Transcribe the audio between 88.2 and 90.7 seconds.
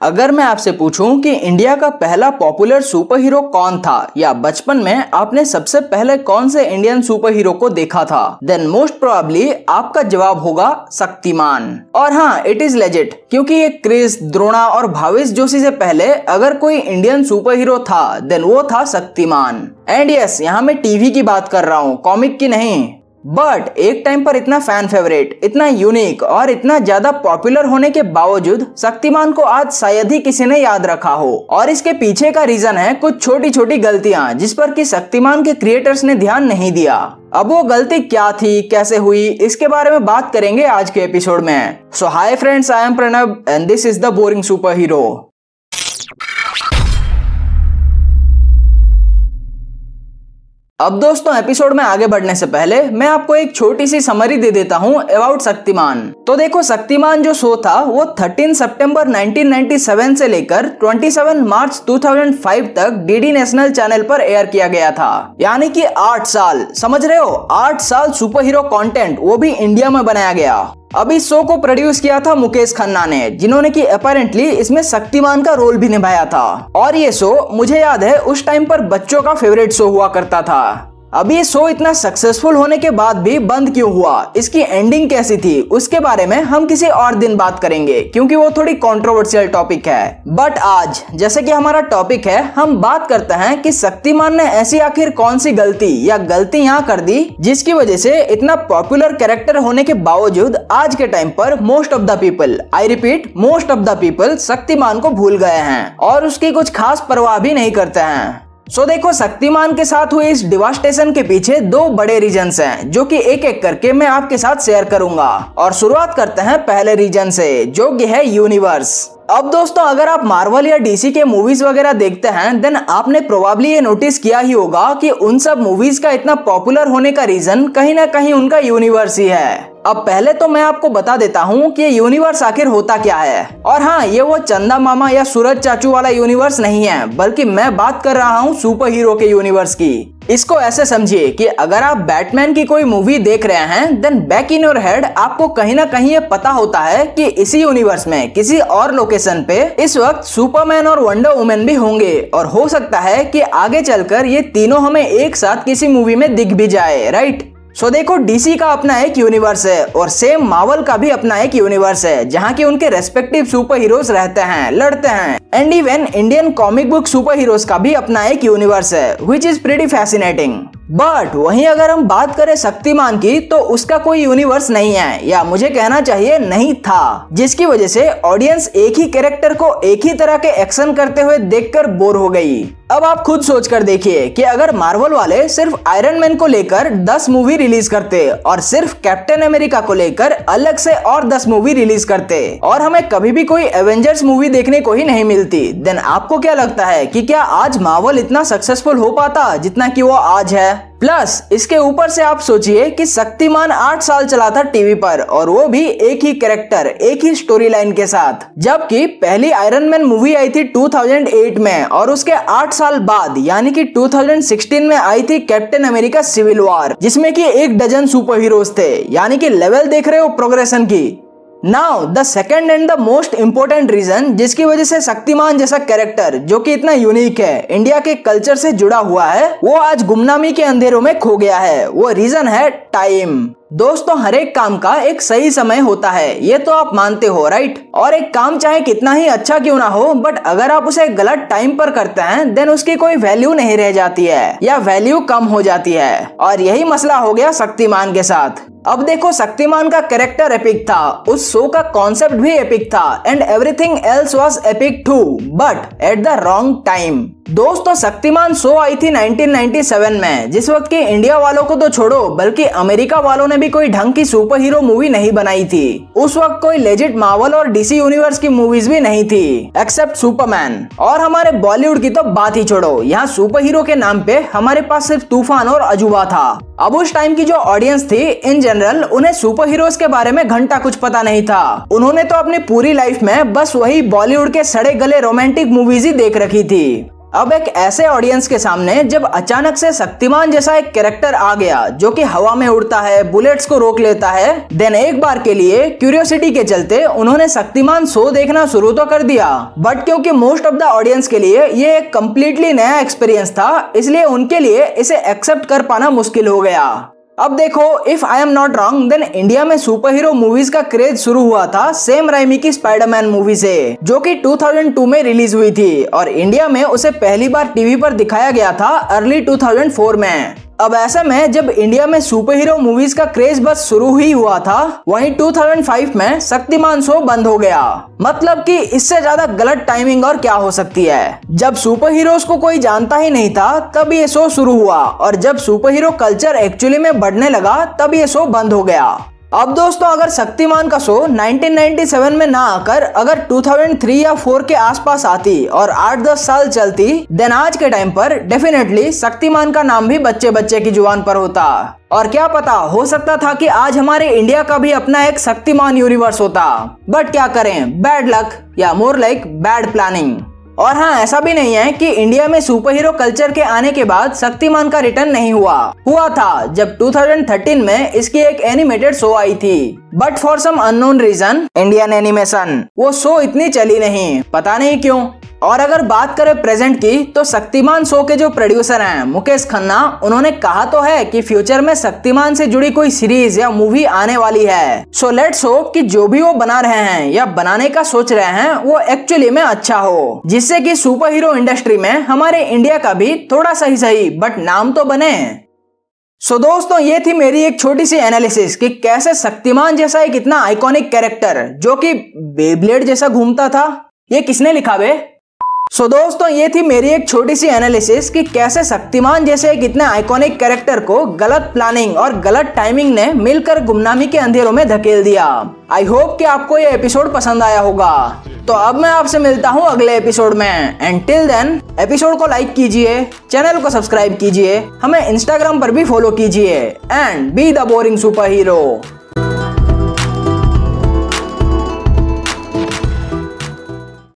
वो थोड़ी controversial topic है। बट